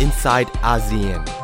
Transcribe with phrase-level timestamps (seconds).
[0.00, 1.43] inside ASEAN.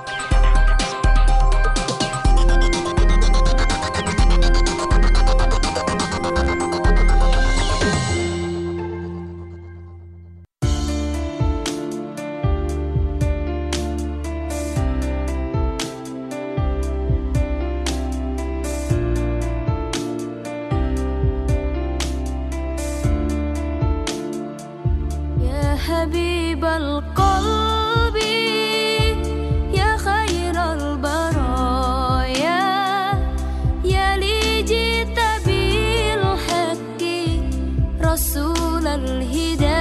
[39.31, 39.80] he did.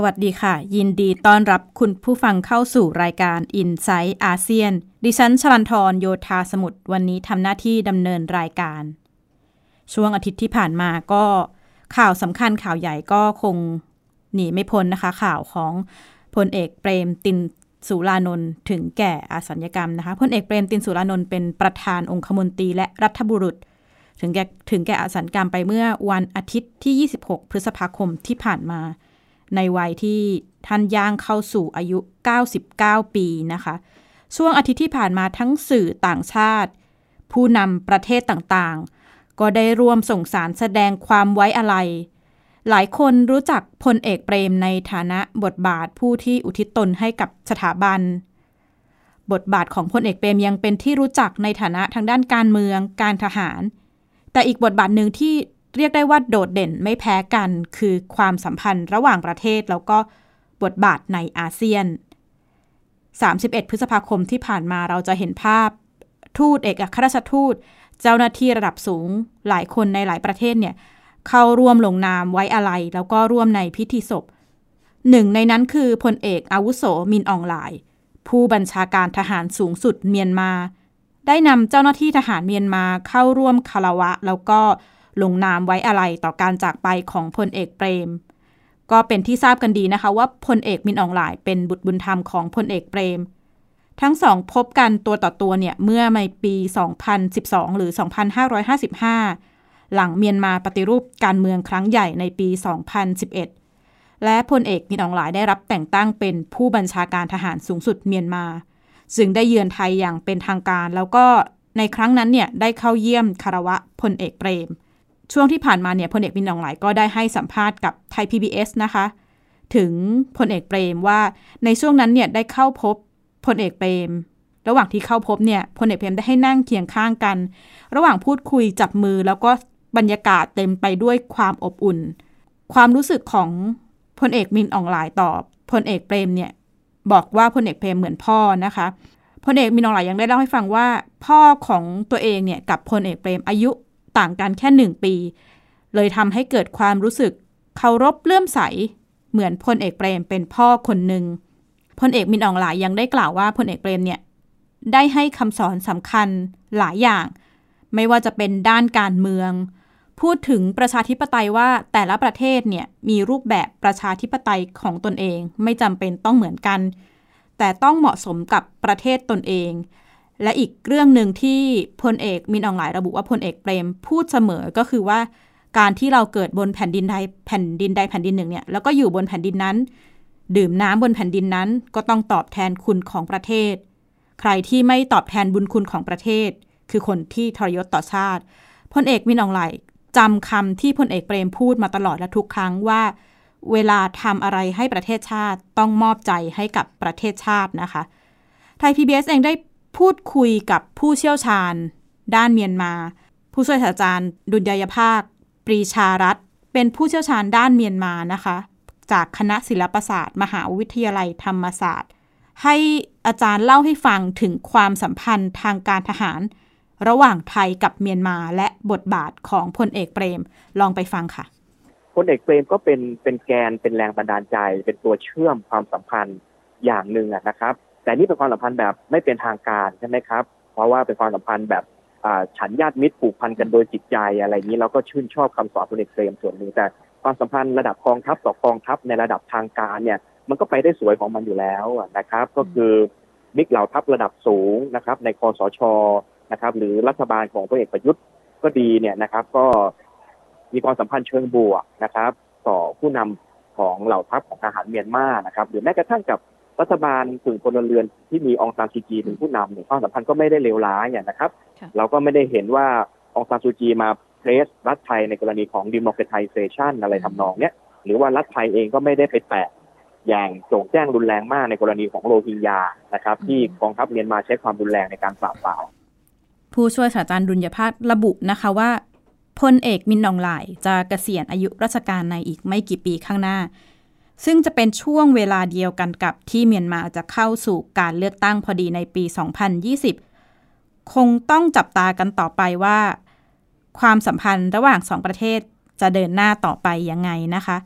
[0.06, 4.72] วัสดีค่ะ ยินดีต้อนรับคุณผู้ฟังเข้าสู่รายการ i n s i ซต์อาเซียน
[5.04, 8.82] ดิฉันชลันทรโยธาสมุทรวันนี้ทำหน้าที่ดำเนินรายการ
[9.94, 11.24] ช่วงอาทิตย์ที่ผ่านมาก็
[11.96, 13.56] ข่าวสำคัญข่าวใหญ่ก็คง
[14.34, 15.72] หนีไม่พ้นนะคะ ข่าวของ
[16.36, 17.38] พลเอกเปรมติน
[17.88, 23.56] สุรานนท์ถึงแก่อาสัญญกรรมนะคะพลเอกเปรมตินสุรานนท์เป็นประธานองคมนตรีและรัฐบุรุษ
[24.20, 28.80] ถึงแก่ถึงแก่อาสัญกรรมไปเมื่อวันอาทิตย์ที่ 26 พฤษภาคมที่ผ่านมา
[29.54, 30.22] ในวัยที่
[30.66, 31.98] ท่านย่างเข้าสู่อายุ
[32.56, 33.74] 99 ปีนะคะ
[34.36, 36.70] ช่วงอาทิตย์ที่ผ่านมาทั้งสื่อต่างชาติ
[37.32, 41.88] ผู้นำประเทศต่างๆ ก็ได้ร่วมส่งสารแสดงความไว้อาลัย
[42.68, 48.00] หลายคนรู้จักพลเอกเปรมในฐานะบทบาทผู้ที่อุทิศตนให้กับสถาบัน
[49.32, 53.60] บทบาทของพลเอกเปรมยังเป็นที่รู้จักในฐานะทางด้านการเมืองการทหาร
[54.32, 55.34] แต่อีกบทบาทหนึ่งที่
[55.76, 59.98] เรียกได้ว่าโดดเด่นไม่แพ้กันคือความสัมพันธ์ระหว่างประเทศแล้วก็
[60.62, 61.86] บทบาทในอาเซียน
[62.78, 65.68] 31 พฤษภาคมที่ผ่านมาเราจะเห็นภาพ
[66.38, 67.54] ทูตเอกอัครราชทูต
[68.00, 69.08] เจ้าหน้าที่ระดับสูง
[69.48, 70.74] หลายคนในหลายประเทศเนี่ย
[71.28, 74.24] เข้าร่วมลงนามไว้อาลัยแล้วก็ร่วมในพิธีศพ
[75.10, 77.72] หนึ่งในนั้นคือพลเอกอาวุโสมินอองหลาย
[78.28, 80.50] ผู้บัญชาการทหารสูงสุดเมียนมา
[81.26, 84.60] ได้นำเจ้าหน้าที่ทหารเมียนมาเข้าร่วมคารวะ แล้วก็
[85.22, 88.08] ลงนามไว้อาลัยต่อการจากไปของพลเอกเปรม
[88.90, 93.20] ก็เป็นที่ทราบกันดีนะคะว่าพลเอกมินอองหลายเป็นบุตรบุญธรรมของพลเอกเปรม
[94.00, 96.54] ทั้งสองพบกันตัวต่อตัวเนี่ยเมื่อในปี
[97.16, 97.90] 2012 หรือ
[99.16, 102.48] 2555 หลังเมียนมาปฏิรูปการเมืองครั้งใหญ่ในปี
[103.36, 108.44] 2011 และพลเอกมินอองหลายได้รับแต่งตั้งเป็นผู้บัญชาการทหารสูงสุดเมียนมา
[109.16, 111.26] ซึ่งได้เยือนไทยอย่างเป็นทางการ แล้วก็
[111.78, 114.68] ในครั้งนั้นเนี่ยได้เข้าเยี่ยมคารวะพลเอกเปรม
[115.32, 119.04] ช่วงที่ผ่านมาเนี่ยพลเอกมินอองหลายก็ได้ให้สัมภาษณ์กับไทย PBS นะคะ
[119.74, 119.92] ถึง
[120.38, 121.20] พลเอกเปรมว่า
[121.64, 122.96] ในช่วงนั้นเนี่ยได้เข้าพบ
[123.46, 124.10] พลเอกเปรม
[124.68, 127.36] ระหว่างที่เข้าพบเนี่ยพลเอกเปรมได้ให้นั่งเคียงข้างกัน
[127.94, 129.50] ระหว่างพูดคุยจับมือแล้วก็
[129.96, 131.98] บรรยากาศเต็มไปด้วยความอบอุ่น
[132.74, 133.50] ความรู้สึกของ
[134.20, 135.30] พลเอกมินอ่องหล่ายต่อ
[135.70, 136.50] พลเอกเปรมเนี่ย
[137.12, 138.86] บอกว่าพลเอกเปรมเหมือนพ่อนะคะ
[139.44, 140.86] พลเอกมินอ่องหล่ายยังได้เล่าให้ฟังว่า
[141.26, 143.70] พ่อของตัวเองเนี่ยกับพลเอกเปรมอายุ
[144.18, 145.14] ต่างกันแค่หนึ่งปี
[145.94, 147.32] เลยทำให้เกิดความรู้สึก
[147.76, 148.60] เคารพเลื่อมใส
[149.32, 151.24] เหมือนพลเอกเปรมเป็นพ่อคนหนึ่ง
[152.00, 154.20] พลเอกมินอ่องหล่ายยังได้กล่าวว่าพลเอกเปรมเนี่ย
[154.92, 156.28] ได้ให้คำสอนสำคัญ
[156.78, 157.26] หลายอย่าง
[157.94, 159.52] ไม่ว่าจะเป็นด้านการเมือง
[160.20, 166.80] พูดถึงประชาธิปไตยว่าแต่ละประเทศเนี่ยมีรูปแบบประชาธิปไตยของตนเอง ไม่จำเป็นต้องเหมือนกัน
[167.58, 169.72] แต่ต้องเหมาะสมกับประเทศตนเอง
[170.42, 171.60] และอีกเรื่องหนึ่งที่
[172.02, 175.18] พลเอกมินอองหลายระบุว่าพลเอกเปรมพูดเสมอก็คือว่า
[175.78, 177.16] การที่เราเกิดบนแผ่นดินใด
[177.46, 179.76] แผ่นดินใดแผ่นดินหนึ่งเนี่ยแล้วก็อยู่บนแผ่นดินนั้น
[180.56, 183.74] ดื่มน้ำบนแผ่นดินนั้น ก็ต้องตอบแทนคุณของประเทศ
[184.40, 186.50] ใครที่ไม่ตอบแทนบุญคุณของประเทศ
[186.90, 188.42] คือคนที่ทรยศต่อชาติ
[188.94, 189.70] พลเอกมินอองหลาย
[190.16, 193.02] จำคำที่พลเอกเปรมพูดมาตลอดและทุกครั้งว่า
[193.72, 198.02] เวลาทำอะไรให้ประเทศชาติต้องมอบใจให้กับประเทศชาตินะคะ
[198.78, 199.52] ไทย PBS เองได้
[199.96, 201.74] พูดคุยกับผู้เชี่ยวชาญ
[202.36, 202.92] ด้านเมียนมา
[203.52, 205.20] ผู้ช่วยศาสตราจารย์ ดุลยยภาค
[205.66, 206.36] ปรีชารัต
[206.72, 208.56] เป็นผู้เชี่ยวชาญด้านเมียนมานะคะ
[209.12, 212.10] จากคณะศิลปศาสตร์ มหาวิทยาลัยธรรมศาสตร์
[212.62, 212.76] ให้
[213.26, 216.40] อาจารย์เล่าให้ฟังถึงความสัมพันธ์ทางการทหาร
[217.08, 220.40] ระหว่างไทยกับเมียนมาและบทบาทของพลเอกเปรม
[220.80, 221.44] ลองไปฟังค่ะ
[222.14, 226.38] พลเอกเปรมก็เป็นเป็นแกนเป็นแรงบันดาลใจ เป็นตัวเชื่อมความสัมพันธ์
[226.84, 227.74] อย่างหนึ่งนะครับ
[228.06, 230.42] แต่นี่เป็นความสัมพันธ์แบบไม่เป็นทางการใช่ไหมครับ
[230.72, 231.84] เพราะว่าเป็นความสัมพันธ์แบบ
[232.58, 236.84] ฉันญาติมิตรผูกพันกันโดยจิตใจอะไรนี้เราก็ชื่นชอบคำสอนพลเอกเปรมส่วนหนึ่งแต่
[237.22, 240.18] ความสัมพันธ์ระดับกองทัพต่อกองทัพในระดับทางการเนี่ย
[240.48, 241.86] มันก็ไปได้สวยของมันอยู่แล้ว
[242.18, 242.92] นะครับ ก็คือ
[243.56, 245.80] มิกเหล่าทัพระดับสูงนะครับ ในคอสช
[246.52, 248.22] นะครับ หรือรัฐบาลของพลเอกประยุทธ์
[248.62, 249.66] ก็ดีเนี่ยนะครับ ก็
[250.74, 252.32] มีความสัมพันธ์เชิงบวกนะครับ
[252.68, 256.38] ต่อผู้นำของเหล่าทัพของทหารเมียนมานะครับ หรือแม้กระทั่งกับ
[256.80, 261.50] รัฐบาลกึ่งพลเรือนที่มีองซานซูจีเป็นผู้นำเนี่ยความสัมพันธ์ก็ไม่ได้เลวร้ายอย่างนะครับ
[261.96, 262.86] เราก็ไม่ได้เห็นว่า
[263.36, 264.08] องซานซูจีมา
[264.40, 269.68] เพรสรัฐไทยในกรณีของดิโม c r a t i z a t i o n อะไรทำนองเนี้ยหรือว่ารัฐไทยเองก็ไม่ได้ไปแตะ
[270.28, 272.80] อย่างโจ่งแจ้งรุนแรงมากในกรณีของโรฮิงญา
[273.14, 275.84] นะครับ ที่กองทัพเมียนมาใช้ความรุนแรงในการปราบปราม
[276.74, 278.90] ผู้ช่วยศาสตราจารย์ดุลยภาคระบุนะคะว่า
[279.60, 283.58] พลเอกมินนองหลายจะเกษียณอายุราชการในอีกไม่กี่ปีข้างหน้า
[284.44, 289.24] ซึ่งจะเป็นช่วงเวลาเดียวกันกับที่เมียนมาจะเข้าสู่การเลือกตั้งพอดีในปี
[290.36, 292.98] 2020 คงต้องจับตากันต่อไปว่า
[293.98, 295.60] ความสัมพันธ์ระหว่างสองประเทศ
[296.00, 297.76] จะเดินหน้าต่อไปยังไงนะคะ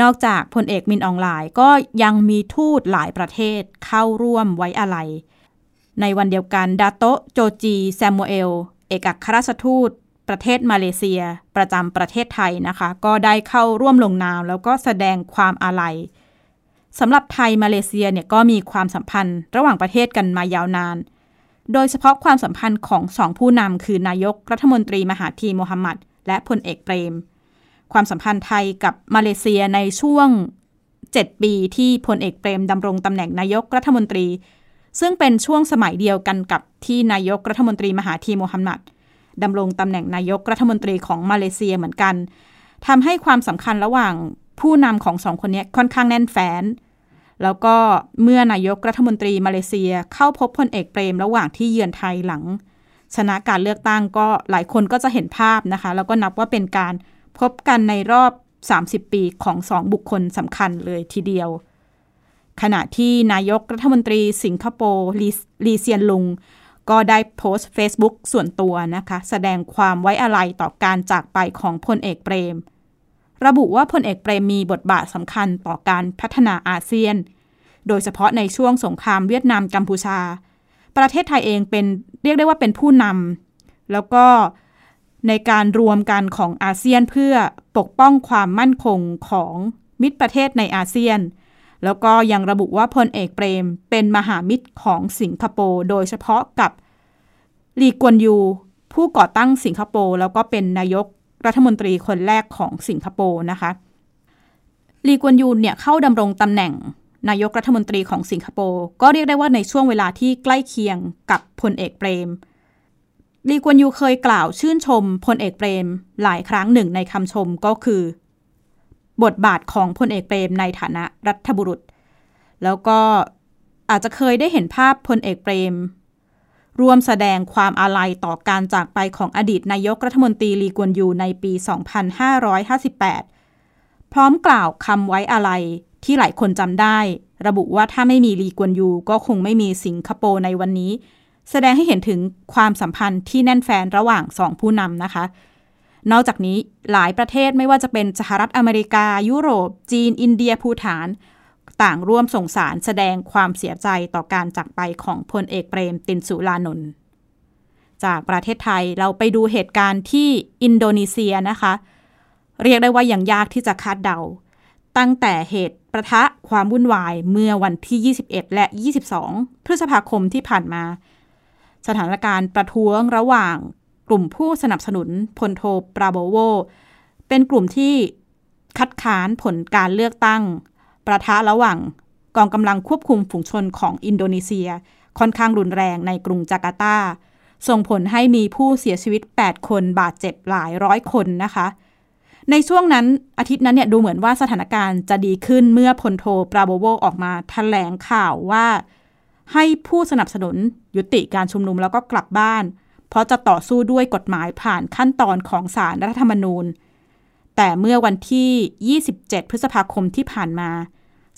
[0.00, 1.68] นอกจากพลเอกมินอองหลายก็
[2.02, 5.08] ยังมีทูตหลายประเทศเข้าร่วมไว้อาลัย
[6.00, 8.50] ในวันเดียวกันดาโตโจจีแซมมูเอล
[8.88, 9.90] เอกอัครราชทูต
[10.28, 11.20] ประเทศมาเลเซีย
[11.56, 15.94] ประจำประเทศไทยนะคะ ก็ได้เข้าร่วมลงนามแล้วก็แสดงความอาลัย
[16.98, 20.96] สำหรับไทยมาเลเซียเนี่ยก็มีความสัมพันธ์ระหว่างประเทศกันมายาวนาน
[21.72, 27.12] โดยเฉพาะความสัมพันธ์ของสองผู้นำคือนายกรัฐมนตรีมหาธีโมฮัมหมัดและพลเอกเปรม
[27.92, 30.28] ความสัมพันธ์ไทยกับมาเลเซียในช่วง
[30.84, 34.26] 7 ปีที่พลเอกเปรมดำรงตำแหน่งนายกรัฐมนตรี
[35.00, 38.80] ซึ่งเป็นช่วงสมัยเดียวกันกับที่นายกรัฐมนตรีมหาธีโมฮัมหมัด
[39.42, 42.14] ดำรงตำแหน่งนายกรัฐมนตรีของมาเลเซียเหมือนกัน
[42.86, 44.14] ทำให้ความสำคัญระหว่าง
[44.60, 46.64] ผู้นำของสองคนนี้ค่อนข้างแน่นแฟ้น
[47.42, 47.76] แล้วก็
[48.22, 52.42] เมื่อนายกรัฐมนตรีมาเลเซียเข้าพบพลเอกเปรมระหว่างที่เยือนไทยหลัง
[53.16, 56.94] ชนะการเลือกตั้งก็หลายคนก็จะเห็นภาพนะคะ แล้วก็นับว่าเป็นการ
[57.38, 58.32] พบกันในรอบ
[58.72, 61.48] 30 ปีของสองบุคคลสำคัญเลยทีเดียว
[62.62, 65.08] ขณะที่นายกรัฐมนตรีสิงคโปร์
[65.66, 66.24] ลีเซียนลุง
[66.90, 72.56] ก็ได้โพสต์ Facebook ส่วนตัวนะคะ แสดงความไว้อาลัยต่อการจากไปของพลเอกเปรม
[73.46, 77.16] ระบุว่าพลเอกเปรมมีบทบาทสำคัญต่อการพัฒนาอาเซียน
[77.88, 80.18] โดยเฉพาะในช่วงสงครามเวียดนามกัมพูชา
[80.96, 81.84] ประเทศไทยเองเป็น
[82.22, 84.26] เรียกได้ว่าเป็นผู้นำแล้วก็
[85.28, 87.34] ในการรวมกันของอาเซียนเพื่อ
[87.76, 89.00] ปกป้องความมั่นคง
[89.30, 89.54] ของ
[90.02, 91.18] มิตรประเทศในอาเซียน
[91.84, 96.70] แล้วก็ยังระบุว่าพลเอกเปรมเป็นมหามิตรของสิงคโปร์โดยเฉพาะกับ
[97.80, 98.36] ลีกวนยู
[98.92, 101.06] ผู้ก่อตั้งสิงคโปร์แล้วก็เป็นนายก
[101.46, 103.70] รัฐมนตรีคนแรกของสิงคโปร์นะคะ
[105.06, 106.72] ลีกวนยูเนี่ยเข้าดำรงตำแหน่ง
[107.28, 110.96] นายกรัฐมนตรีของสิงคโปร์ก็เรียกได้ว่าในช่วงเวลาที่ใกล้เคียง
[111.30, 112.28] กับพลเอกเปรม
[113.48, 115.86] ลีกวนยูเคยกล่าวชื่นชมพลเอกเปรม
[116.22, 118.02] หลายครั้งหนึ่งในคำชมก็คือ
[119.22, 121.80] บทบาทของพลเอกเปรมในฐานะรัฐบุรุษ
[122.64, 122.98] แล้วก็
[123.90, 125.74] อาจจะเคยได้เห็นภาพพลเอกเปรม
[126.80, 131.52] ร่วมแสดงความอาลัยต่อการจากไปของอดีตนายกรัฐมนตรีลีกวนยูในปี
[133.22, 135.62] 2558 พร้อมกล่าวคำไว้อาลัย
[136.04, 136.98] ที่หลายคนจำได้
[137.46, 140.92] ระบุว่าถ้าไม่มีลีกวนยูก็คงไม่มีสิงคโปร์ในวันนี้
[141.50, 142.20] แสดงให้เห็นถึง
[142.54, 145.24] ความสัมพันธ์ที่แน่นแฟนระหว่างสองผู้นำนะคะ
[146.12, 146.58] นอกจากนี้
[146.92, 151.08] หลายประเทศไม่ว่าจะเป็นสหรัฐอเมริกา ยุโรป จีน อินเดียภูฐาน
[151.82, 156.88] ต่างร่วมส่งสารแสดงความเสียใจต่อการจากไปของพลเอกเปรมตินสุรานนท์
[158.04, 160.28] จากประเทศไทยเราไปดูเหตุการณ์ที่
[160.62, 161.72] อินโดนีเซียนะคะ
[162.62, 164.18] เรียกได้ว่าอยังยากที่จะคาดเดา
[164.98, 168.64] ตั้งแต่เหตุประทะความวุ่นวายเมื่อวันที่ 21 และ
[169.16, 170.84] 22 พฤษภาคมที่ผ่านมา
[171.86, 173.56] สถานการณ์ประท้วงระหว่าง
[174.08, 175.08] กลุ่มผู้สนับสนุน
[175.38, 175.62] พลโท
[175.96, 176.36] ปราโบโว
[177.28, 177.94] เป็นกลุ่มที่
[178.78, 180.42] คัดค้านผลการเลือกตั้ง
[181.06, 181.78] ประทะระหว่าง
[182.36, 184.68] กองกำลังควบคุมฝูงชนของอินโดนีเซีย
[185.18, 186.96] ค่อนข้างรุนแรงในกรุงจาการ์ตา
[187.68, 191.66] ส่งผลให้มีผู้เสียชีวิต 8 คนบาดเจ็บหลายร้อยคนนะคะ
[192.50, 193.06] ในช่วงนั้น
[193.38, 198.66] อาทิตย์นั้นเนี่ยดูเหมือนว่าสถานการณ์จะดีขึ้นเมื่อพลโทปราโบโวออกมาแถลงข่าวว่า
[199.52, 200.56] ให้ผู้สนับสนุน
[200.96, 202.64] ยุติการชุมนุมแล้วก็กลับบ้าน
[203.08, 206.64] เพราะจะต่อสู้ด้วยกฎหมายผ่านขั้นตอนของศาลรัฐธรรมนูญ
[207.56, 210.70] แต่เมื่อวันที่ 27 พฤษภาคมที่ผ่านมา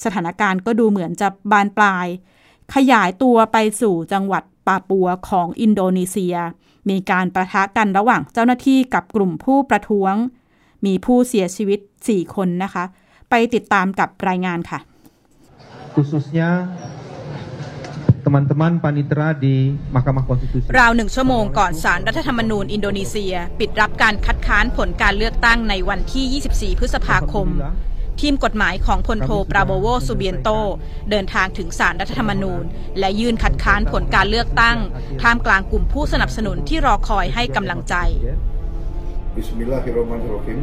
[0.05, 2.07] สถานการณ์ก็ดูเหมือนจะบานปลาย
[2.75, 6.37] ขยายตัวไปสู่จังหวัดปาปัวของอินโดนีเซีย
[6.89, 10.15] มีการประทะกันระหว่างเจ้าหน้าที่กับกลุ่มผู้ประท้วง
[10.87, 12.85] มีผู้เสียชีวิต 4 คนนะคะ
[13.31, 14.79] ไปติดตามกับรายงานค่ะ
[15.95, 16.49] khususnya
[18.27, 20.67] teman-teman panitera di Mahkamah Konstitusi.
[20.81, 27.49] ราวหนึ่งชั่วโมงก่อนสารรัฐธรรมนูญอินโดนีเซีย ปิดรับการคัดค้านผลการเลือกตั้งในวันที่ 24 พฤษภาคม
[28.21, 30.49] ทีมกฎหมายของพลโทปราโบโวซูเบียนโต
[31.11, 32.63] เดินทางถึงสารรัฐธรรมนูญ
[32.99, 34.77] และยื่นคัดค้านผลการเลือกตั้ง
[35.23, 37.95] ท่ามกลางกลุ่มผู้สนับสนุนที่รอคอยให้กำลังใจ
[39.37, 40.59] Bismillahirrahmanirrahim.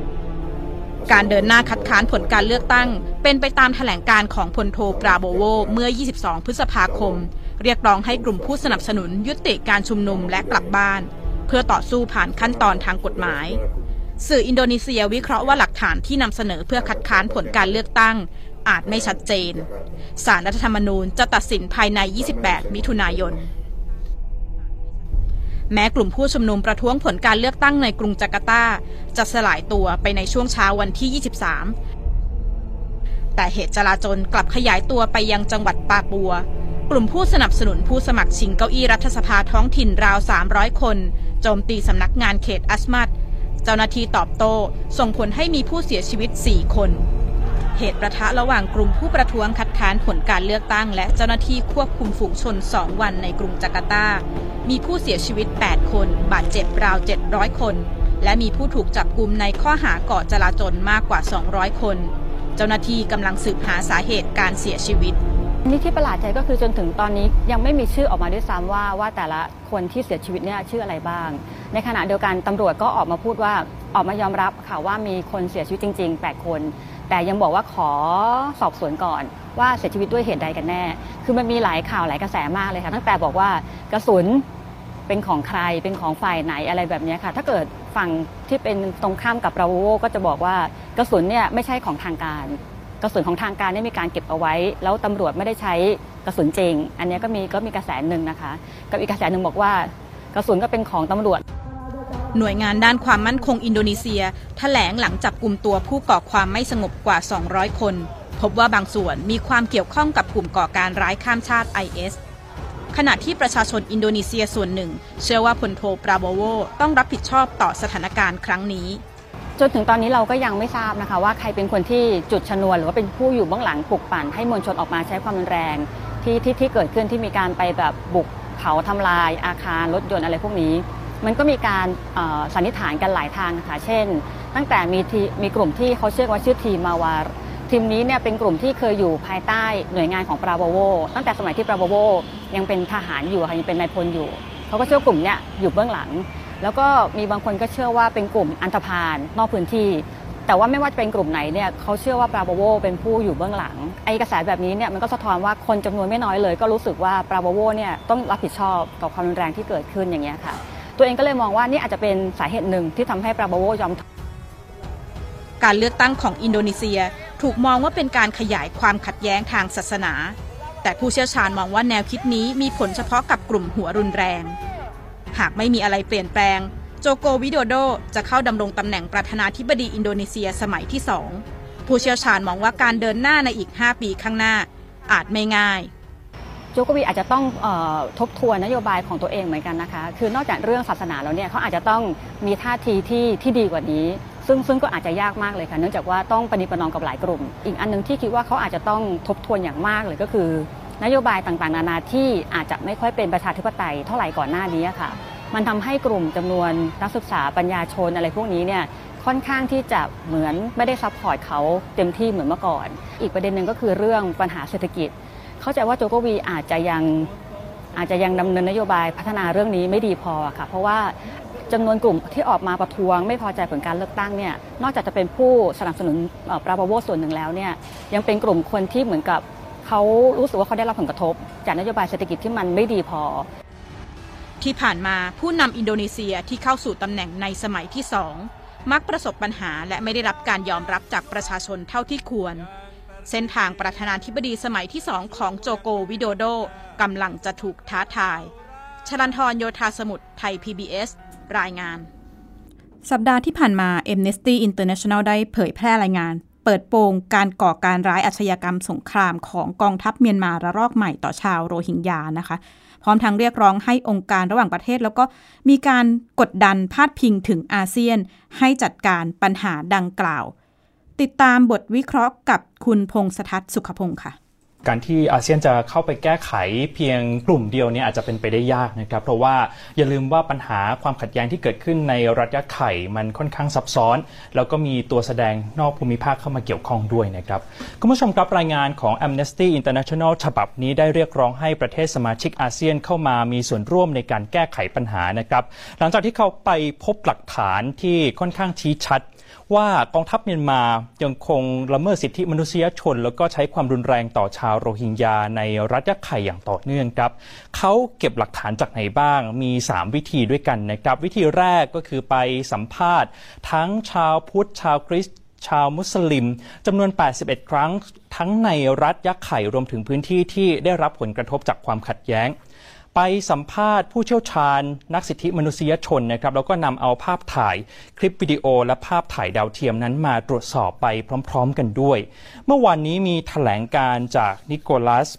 [1.11, 2.87] การเดินหน้าคัดค้านผลการเลือกตั้ง
[3.23, 5.43] เป็นไปตามแถลงการของพลโทปราโบโว
[5.73, 7.15] เมื่อ 22 พฤษภาคม
[7.63, 11.01] เรียกร้องให้กลุ่มผู้สนับสนุนยุติการชุมนุมและกลับบ้าน
[11.47, 13.47] เพื่อต่อสู้ผ่านขั้นตอนทางกฎหมาย
[14.27, 18.15] สื่ออินโดนีเซียวิเคราะห์ว่าหลักฐานที่นำเสนอเพื่อคัดค้านผลการเลือกตั้ง
[18.69, 19.53] อาจไม่ชัดเจน
[20.25, 21.99] สารรัฐธรรมนูญจะตัดสินภายใน
[22.37, 23.33] 28 มิถุนายน
[25.73, 28.63] แม้กลุ่มผู้ชุมนุมประท้วงผลการเลือกตั้งในกรุงจาการ์ตา
[29.17, 36.31] จะสลายตัวไปในช่วงเช้าวันที่ 23 แต่เหตุจลาจลกลับขยายตัวไปยังจังหวัดปาปัว
[36.91, 40.17] กลุ่มผู้สนับสนุนผู้สมัครชิงเก้าอี้รัฐสภาท้องถิ่นราว
[40.49, 40.97] 300 คน
[41.41, 43.09] โจมตีสำนักงานเขตอัสมัด
[43.63, 44.55] เจ้าหน้าที่ตอบโต้
[44.97, 46.89] ส่งผลให้มีผู้เสียชีวิต 4 คน
[47.77, 54.07] เหตุประทะระหว่างกลุ่มผู้ประท้วงคัดค้านผลการเลือกตั้ง และเจ้าหน้าที่ควบคุมฝูงชน 2 วันในกรุงจาการ์ตา
[54.69, 56.97] มีผู้เสียชีวิต 8 คน บาดเจ็บราว
[57.29, 57.75] 700 คน
[58.23, 61.19] และมีผู้ถูกจับกลุมในข้อหาก่อจลาจลมากกว่า
[61.51, 61.97] 200 คน
[62.55, 65.15] เจ้าหน้าที่กำลังสืบหาสาเหตุการเสียชีวิต
[65.69, 69.41] นี่ที่ประหลาดใจก็คือจนถึงตอนนี้ยังไม่มีชื่อออกมาด้วยซ้ำว่าว่าแต่ละ
[69.71, 71.29] คนที่เสียชีวิตเนี่ยชื่ออะไรบ้าง
[71.73, 73.53] ในขณะเดียวกันตำรวจก็ออกมาพูดว่า
[73.95, 76.61] ออกมายอมรับค่ะว่ามีคนเสียชีวิตจริงๆ 8 คน
[77.09, 77.91] แต่ยังบอกว่าขอ
[78.59, 79.23] สอบสวนก่อน
[79.59, 80.83] ว่าเสียชีวิตด้วยเหตุใดกันแน่
[81.23, 83.49] คือมันมีหลายข่าวหลายกระแสมากเลยค่ะ ตั้งแต่บอกว่า
[83.93, 84.25] กระสุน
[85.07, 87.65] เป็นของใครเป็นของฝ่ายไหนอะไรแบบนี้ค่ะ ถ้าเกิด
[87.95, 88.09] ฝั่ง
[88.49, 90.55] ที่เป็นตรงข้ามกับเราโวก็จะบอกว่า
[90.97, 92.45] กระสุนเนี่ยไม่ใช่ของทางการ
[93.03, 95.73] กระสุนของทางการเนี่ยมีการเก็บเอาไว้ แล้วตำรวจไม่ได้ใช้
[96.25, 98.51] กระสุนจริง อันนี้ก็มีก็มีกระแสหนึ่งนะคะ
[98.91, 99.71] กับอีกกระแสหนึ่งบอกว่า
[100.35, 101.39] กระสุนก็เป็นของตำรวจ
[102.37, 104.25] หน่วยงานด้านความมั่นคงอินโดนีเซียถ
[104.57, 107.17] แถลงหลังจับกลุ่มตัวผู้ก่อความไม่สงบกว่า
[107.49, 107.95] 200 คน
[108.41, 112.13] พบว่าบางส่วนมีความเกี่ยวข้องกับกลุ่มก่อการร้ายข้ามชาติ IS
[112.97, 114.91] ขณะที่ประชาชนอินโดนีเซียส่วนหนึ่ง
[115.23, 116.41] เชื่อว่าพลโทปราโบโว
[116.81, 118.87] ต้องรับผิดชอบต่อสถานการณ์ครั้งนี้
[119.59, 125.77] จนถึงตอนนี้เราก็ยังไม่ทราบนะคะ ว่าใครเป็นคนที่จุดชนวนหรือว่าเป็นผู้อยู่เบื้องหลังปลุกปั่นให้มวลชนออกมาใช้ความรุนแรง
[126.23, 130.73] ที่ที่ที่เกิดขึ้นที่มีการไปแบบบุกเผาทำลายอาคารรถยนต์อะไรพวกนี้
[131.25, 131.87] มันก็มีการ
[132.53, 134.05] สันนิษฐานกันหลายทางนะคะเช่น
[134.55, 137.15] ตั้งแต่มีทีมีกลุ่มที่เขาเชื่อว่าชื่อทีมมาวา
[137.71, 140.77] ทีมนี้เนี่ยเป็นกลุ่มที่เคยอยู่ภายใต้หน่วยงานของปราโบโว
[141.15, 141.95] ตั้งแต่สมัยที่ปราโบโว
[142.55, 144.29] ยังเป็นทหารอยู่ค่ะยังเป็นนายพลอยู่
[144.67, 146.09] เขาก็เชื่อกลุ่มเนี้ยอยู่เบื้องหลัง
[146.63, 149.89] แล้วก็มีบางคนก็เชื่อว่าเป็นกลุ่มอันธพาลนอกพื้นที่
[150.47, 160.53] แต่ว่าไม่ว่าจะเป็นกลุ่มไหนเนี่ยเขาเชื่อว่าปราโบโวเป็นผู้อยู่เบื้องหลัง ไอ้กระแสแบบนี้เนี่ยมันก็สะท้อนว่าคนจำนวนไม่น้อยเลย ก็รู้สึกว่าปราโบโวเนี่ยต้องรับผิดชอบต่อความรุนแรงที่เกิดขึ้นอย่างเงี้ยค่ะ
[160.97, 163.93] ตัวเองก็เลยมองว่านี่อาจจะเป็นสาเหตุหนึ่งที่ทำให้ปราโบโวยอม
[165.63, 166.99] การเลือกตั้งของอินโดนีเซีย
[167.41, 170.13] ถูกมองว่าเป็นการขยายความขัดแย้งทางศาสนา
[170.83, 174.43] แต่ผู้เชี่ยวชาญมองว่าแนวคิดนี้มีผลเฉพาะกับกลุ่มหัวรุนแรง
[175.39, 176.59] หากไม่มีอะไรเปลี่ยนแปลง
[177.01, 177.75] โจโกวิโดโด
[178.15, 181.29] จะเข้าดำรงตำแหน่งประธานาธิบดีอินโดนีเซียสมัยที่สอง
[181.87, 184.53] ผู้เชี่ยวชาญมองว่าการเดินหน้าในอีก 5 ปีข้างหน้า
[185.11, 185.81] อาจไม่ง่าย
[186.71, 192.01] โจโกวีอาจจะต้องออทบทวนนโยบายของตัวเองเหมือนกันนะคะ คือนอกจากเรื่องศาสนาแล้วเนี่ยเขาอาจจะต้อง
[192.45, 194.05] มีท่าทีที่ที่ดีกว่านี้
[194.47, 200.49] ซึ่งซึ่งก็อาจจะยากมากเลยค่ะ เนื่องจากว่าต้องประนีประนอมกับหลายกลุ่ม อีกอันหนึงที่คิดว่าเขาอาจจะต้องทบทวนอย่างมากเลยก็คือ
[201.03, 205.09] นโยบายต่างๆ นานาที่อาจจะไม่ค่อยเป็นประชาธิปไตยเท่าไหร่ก่อนหน้านี้ค่ะ
[205.53, 208.83] มันทำให้กลุ่มจำนวนนักศึกษาปัญญาชนอะไรพวกนี้เนี่ย
[209.25, 211.59] ค่อนข้างที่จะเหมือนไม่ได้ support เขา
[211.95, 212.87] เต็มที่เหมือนเมื่อก่อน
[213.21, 215.09] อีกประเด็นหนึ่งก็คือเรื่องปัญหาเศรษฐกิจ
[215.61, 217.03] เข้าใจว่าโจโกวีอาจจะยัง
[217.97, 220.97] อาจจะยังดำเนินนโยบายพัฒนาเรื่องนี้ไม่ดีพอค่ะ เพราะว่า
[221.73, 226.15] จำนวนกลุ่มที่ออกมาประท้วง ไม่พอใจผลการเลือกตั้งเนี่ยนอกจากจะเป็นผู้สนับสนุน
[226.65, 227.71] ปราบโวส่วนหนึ่งแล้วเนี่ย
[228.13, 229.41] ยังเป็นกลุ่มคนที่เหมือนกับ
[229.95, 231.33] เขารู้สึกว่าเขาได้รับผลกระทบ
[231.65, 233.23] จากนโยบายเศรษฐกิจที่มันไม่ดีพอ
[234.63, 238.35] ที่ผ่านมาผู้นำอินโดนีเซียที่เข้าสู่ตำแหน่งในสมัยที่สอง
[238.91, 242.55] มักประสบปัญหาและไม่ได้รับการยอมรับจากประชาชนเท่าที่ควร
[243.29, 246.43] เส้นทางประธานาธิบดีสมัยที่สองของโจโกวิโดโด
[247.01, 248.41] กำลังจะถูกท้าทาย
[249.07, 251.09] ชลันทรโยธาสมุทรไทย PBS
[251.59, 251.97] รายงาน
[253.11, 262.57] สัปดาห์ที่ผ่านมา Amnesty International ได้เผยแพร่รายงาน เปิดโปงการก่อการร้ายอาชญากรรมสงครามของกองทัพเมียนมาระลอกใหม่ต่อชาวโรฮิงญานะคะ
[263.03, 265.23] พร้อมทั้งเรียกร้องให้องค์การระหว่างประเทศ แล้วก็
[265.69, 266.05] มีการ
[266.39, 268.17] กดดันพาดพิงถึงอาเซียน
[268.57, 270.45] ให้จัดการปัญหาดังกล่าว
[271.21, 274.33] ติดตามบทวิเคราะห์กับคุณพงษทัศน์สุขพงศ์ค่ะ
[274.87, 276.51] การที่อาเซียนจะเข้าไปแก้ไข
[276.95, 279.55] เพียงกลุ่มเดียวเนี่ยอาจจะเป็นไปได้ยากนะครับ เพราะว่า
[279.97, 284.17] อย่าลืมว่าปัญหาความขัดแย้งที่เกิดขึ้นในรัฐยะไข่มันค่อนข้างซับซ้อน
[284.55, 287.61] แล้วก็มีตัวแสดงนอกภูมิภาคเข้ามาเกี่ยวข้องด้วยนะครับ
[287.99, 295.63] คุณผู้ชมครับรายงานของ Amnesty International ฉบับนี้ได้เรียกร้องให้ประเทศสมาชิกอาเซียนเข้ามามีส่วนร่วมในการแก้ไขปัญหานะครับ
[295.99, 296.71] หลังจากที่เขาไป
[297.03, 299.21] พบหลักฐานที่ค่อนข้างชี้ชัด
[299.75, 300.81] ว่ากองทัพเมียนมา
[301.23, 301.61] ยังคง
[301.93, 305.61] ละเมิดสิทธิมนุษยชน แล้วก็ใช้ความรุนแรงต่อชาวโรฮิงญาใน
[305.91, 307.31] รัฐยะไข่อย่างต่อเนื่องครับ
[307.77, 312.35] เขาเก็บหลักฐานจากไหนบ้างมี 3 วิธีด้วยกันนะครับ วิธีแรกก็คือไป
[312.71, 313.29] สัมภาษณ์
[313.71, 316.45] ทั้งชาวพุทธชาวคริสต์ชาวมุสลิม
[316.85, 317.91] จำนวน 81 ครั้ง
[318.35, 318.69] ทั้งใน
[319.03, 322.47] รัฐยะไข่รวมถึงพื้นที่ที่ได้รับผลกระทบจากความขัดแย้ง
[323.15, 324.81] ไปสัมภาษณ์ผู้เชี่ยวชาญ
[325.13, 327.75] นักสิทธิมนุษยชนนะครับแล้วก็นำเอาภาพถ่าย
[328.17, 331.07] คลิปวิดีโอ และภาพถ่ายดาวเทียมนั้นมาตรวจสอบไป
[331.49, 332.19] พร้อม ๆ กันด้วย
[332.65, 335.29] เมื่อวานนี้มีถแถลงการจากนิโคลัส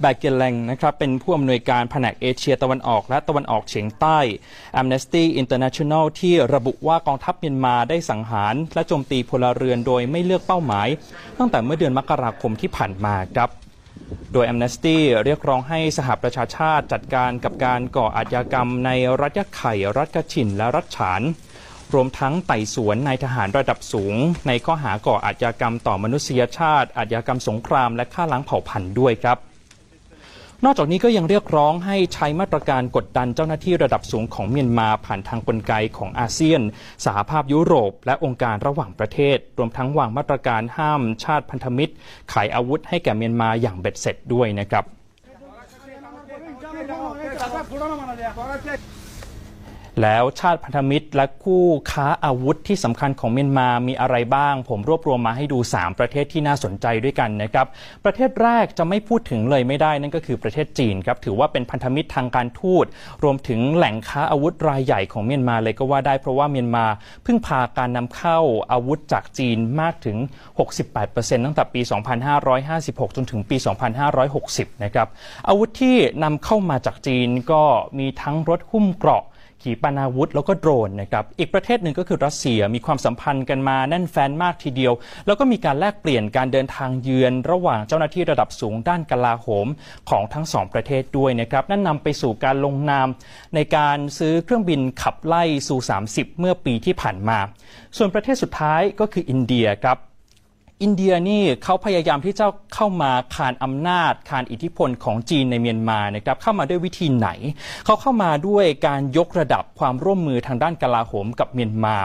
[0.00, 4.18] แบกเกลแลงนะครับเป็นผู้อำนวยการแผนกเอเชียตะวันออกและตะวันออกเฉียงใต้
[4.80, 10.88] Amnesty International ที่ระบุว่ากองทัพเมียนมาได้สังหาร และโจมตีพลเรือนโดยไม่เลือกเป้าหมาย
[11.38, 13.50] ตั้งแต่เมื่อเดือนมกราคมที่ผ่านมาครับ
[14.32, 18.90] โดย Amnesty เรียกร้องให้สหประชาชาติจัดการกับการก่ออาชญากรรมใน
[19.20, 21.22] รัฐยะไข่ รัฐกะฉินและรัฐฉาน
[21.94, 24.14] รวมทั้งไต่สวนนายทหารระดับสูง
[24.46, 29.38] ในข้อหาก่ออาชญากรรมต่อมนุษยชาติ อาชญากรรมสงครามและฆ่าล้างเผ่าพันธุ์ด้วยครับ
[30.64, 36.62] นอกจากนี้ก็ยังเรียกร้องให้ใช้มาตรการกดดันเจ้าหน้าที่ระดับสูงของเมียนมาผ่านทางกลไกของอาเซียน
[37.04, 41.92] สหภาพยุโรป และองค์การระหว่างประเทศ รวมทั้งวางมาตรการห้ามชาติพันธมิตร
[42.32, 44.84] ขายอาวุธให้แก่เมียนมาอย่างเบ็ดเสร็จด้วยนะครับ
[50.02, 57.66] แล้วชาติพันธมิตรและคู่ค้าอาวุธที่สำคัญของเมียนมามีอะไรบ้าง ผมรวบรวมมาให้ดู 3 ประเทศที่น่าสนใจด้วยกันนะครับ
[58.04, 62.86] ประเทศแรกจะไม่พูดถึงเลยไม่ได้นั่นก็คือประเทศจีนครับถือว่าเป็นพันธมิตรทางการทูต
[63.22, 66.84] รวมถึงแหล่งค้าอาวุธรายใหญ่ของเมียนมาเลยก็ว่าได้เพราะว่าเมียนมา
[67.22, 68.38] เพึ่งพาการนำเข้า
[68.72, 70.16] อาวุธจากจีนมากถึง
[70.82, 71.80] 68%ตั้งแต่ปี
[72.48, 73.56] 2556 จนถึงปี
[74.20, 75.08] 2560 นะครับ
[75.48, 77.62] อาวุธที่นำเข้ามาจากจีนก็
[77.98, 79.24] มีทั้งรถหุ้มเกราะ
[79.62, 84.92] ขีปนาวุธ แล้วก็โดรนนะครับอีกประเทศหนึ่งก็คือรัสเซียมีความสัมพันธ์กันมาแน่นแฟนมากทีเดียว
[85.26, 89.66] แล้วก็มีการแลกเปลี่ยนการเดินทางเยือน ระหว่างเจ้าหน้าที่ระดับสูงด้านกลาโหม
[90.10, 93.08] ของทั้งสองประเทศด้วยนะครับนั่นนำไปสู่การลงนาม
[93.54, 95.76] ในการซื้อเครื่องบินขับไล่ซู
[96.08, 97.38] 30 เมื่อปีที่ผ่านมา
[97.96, 99.98] ส่วนประเทศสุดท้ายก็คืออินเดียครับ
[100.82, 107.28] อินเดียนี่เขาพยายามที่จะเข้ามาคานอำนาจคานอิทธิพลของจีนในเมียนมานะครับเข้ามาด้วยวิธีไหน
[107.84, 111.96] เขาเข้ามาด้วยการยกระดับความร่วมมือทางด้านกลาโหมกับเมียนมา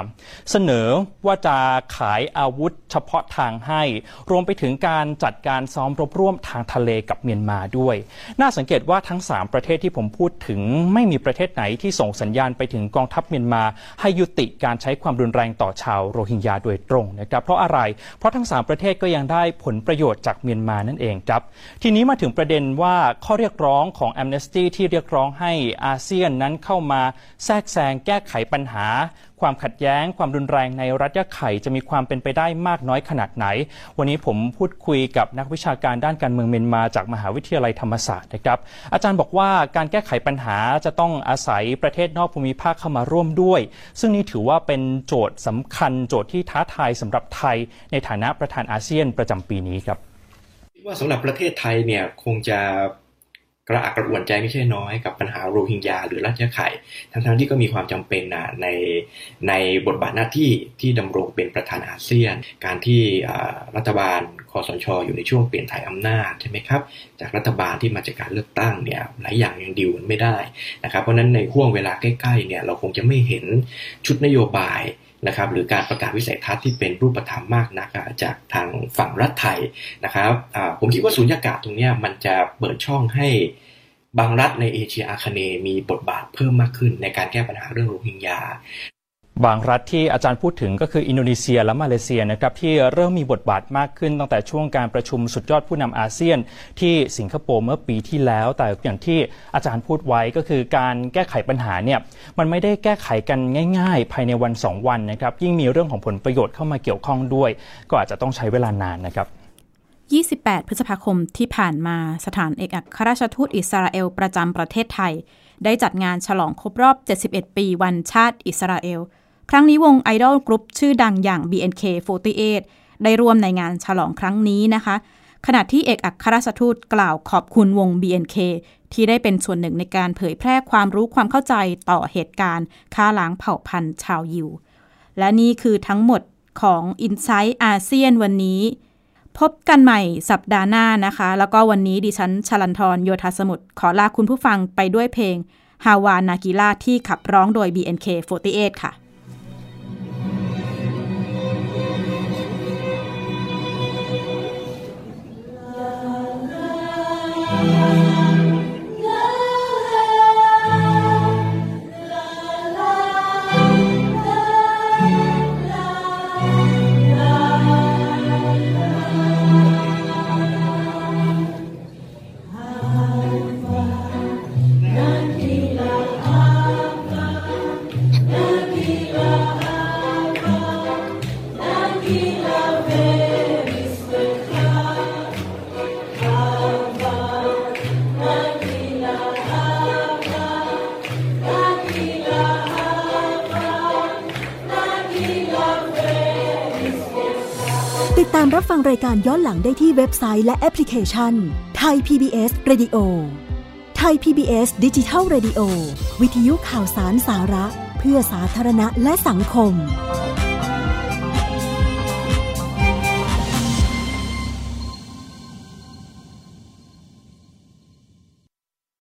[0.52, 0.88] เสนอ
[1.26, 1.58] ว่าจะ
[1.98, 3.84] ขายอาวุธเฉพาะทางให้
[4.30, 7.96] รวมไปถึงการจัดการซ้อมรบร่วมทางทะเลกับเมียนมาด้วย
[8.42, 10.60] น่าสังเกตว่าทั้ง 3 ประเทศที่ผมพูดถึง
[10.94, 13.64] ไม่มีประเทศไหนที่ส่งสัญญาณไปถึงกองทัพเมียนมา
[14.02, 17.80] ให้ยุติการใช้ความรุนแรงต่อชาวโรฮิงญาโดยตรงนะครับเพราะอะไร
[18.20, 21.41] เพราะทั้ง3ประเทศก็ยังได้ผลประโยชน์จากเมียนมานั่นเองครับ
[21.84, 22.95] ทีนี้มาถึงประเด็นว่า
[23.26, 25.54] ข้อเรียกร้องของ Amnesty ที่เรียกร้องให้
[25.86, 27.02] อาเซียนนั้นเข้ามา
[27.45, 28.88] แทรกแซงแก้ไขปัญหา
[29.44, 33.46] ความขัดแย้ง ความรุนแรงในรัฐยะไข่จะมีความเป็นไปได้มากน้อยขนาดไหน
[33.98, 38.60] วันนี้ผมพูดคุยกับนักวิชาการด้านการเมืองเมียนมาจากมหาวิทยาลัยธรรมศาสตร์นะครับ
[38.94, 43.62] อาจารย์บอกว่าการแก้ไขปัญหาจะต้องอาศัยประเทศนอกภูมิภาคเข้ามาร่วมด้วย
[44.00, 47.58] ซึ่งนี่ถือว่าเป็นโจทย์สำคัญโจทย์ที่ท้าทายสำหรับไทย
[47.92, 49.98] ในฐานะประธานอาเซียนประจำปีนี้ครับ
[50.86, 52.60] ว่าสำหรับประเทศไทยเนี่ยคงจะ
[53.69, 56.67] กระอักกระอ่วนใจไม่ใช่น้อยกับปัญหาโรฮิงญาหรือรัฐยะไข่
[57.12, 58.67] ทั้งๆที่ก็มีความจำเป็นนะใน
[59.47, 59.54] ใน
[59.88, 63.02] บทบาทหน้าที่ที่ดำรงเป็นประธานอาเซียน การที่
[63.76, 64.21] รัฐบาล
[64.52, 66.82] คอสชอยู่ในช่วงเปลี่ยนถ่ายอำนาจใช่ไหมครับ
[67.19, 70.38] จากรัฐบาลที่มาจากการเลือกตั้งเนี่ยหลายอย่างยังดิวไม่ได้
[70.84, 73.45] นะครับเพราะนั้นในห่วงเวลาใกล้ๆเนี่ยเราคงจะไม่เห็น
[74.06, 74.82] ชุดนโยบาย
[75.28, 77.90] นะครับหรือการประกาศวิสัยทัศน์ที่เป็นรูปธรรมมากนัก
[78.24, 79.60] จากทางฝั่งรัฐไทย
[80.06, 80.32] นะครับ
[80.80, 83.28] ผมคิดว่าสุญญากาศตรงนี้มันจะเปิดช่องให้
[84.20, 88.40] บางรัฐในเอเชียอาคเนย์มีบทบาทเพิ่มมากขึ้นในการแก้ปัญหาเรื่องโรฮิงญา
[89.46, 96.38] บางรัฐที่อาจารย์พูดถึงก็คืออินโดนีเซียและมาเลเซียนะครับที่เริ่มมีบทบาทมากขึ้นตั้งแต่ช่วงการประชุมสุดยอดผู้นำอาเซียน
[96.82, 99.19] ที่สิงคโปร์เมื่อปีที่แล้ว แต่อย่างที่
[99.56, 102.00] อาจารย์พูดไว้ก็คือการแก้ไขปัญหาเนี่ย
[102.38, 103.39] มันไม่ได้แก้ไขกัน
[103.80, 107.50] ง่าย ๆ ภายในวันสองวันนะครับยิ่งมีเรื่องของผลประโยชน์เข้ามาเกี่ยวข้องด้วย
[107.89, 109.28] ก็อาจจะต้องใช้เวลานานนะครับ
[110.12, 115.13] 28 พฤษภาคมที่ผ่านมาสถานเอกอัครราชทูตอิสราเอลประจำประเทศไทย
[115.63, 116.96] ได้จัดงานฉลองครบรอบ
[117.28, 119.00] 71 ปีวันชาติอิสราเอล
[119.50, 122.62] ครั้งนี้วง idol group ชื่อดังอย่าง BNK48
[123.04, 124.96] ได้ร่วมในงานฉลองครั้งนี้นะคะ
[125.46, 128.38] ขณะที่เอกอัครราชทูตกล่าวขอบคุณวง BNK
[128.94, 131.56] ที่ได้เป็นส่วนหนึ่งในการเผยแพร่ความรู้ความเข้าใจ
[131.90, 134.50] ต่อเหตุการณ์ฆ่าล้างเผ่าพันธุ์ชาวยิว
[135.18, 136.22] และนี่คือทั้งหมด
[136.62, 138.62] ของ i n s i ซต์อาเซียนวันนี้
[139.40, 145.36] พบกันใหม่สัปดาห์หน้านะคะ แล้วก็วันนี้ดิฉันชลันทรโยธาสมุทรขอลาคุณผู้ฟังไปด้วยเพลง
[145.86, 148.92] ฮาวานากิลาที่ขับร้องโดย BNK48 ค่ะ
[199.04, 201.34] การย้อนหลังได้ที่เว็บไซต์และแอปพลิเคชัน
[201.78, 202.98] ไทย PBS Radio
[203.98, 205.60] ไทย PBS ดิจิทัล Radio
[206.22, 207.66] วิทยุข่าวสารสาระ
[208.00, 209.74] เพื่อสาธารณะและสังคม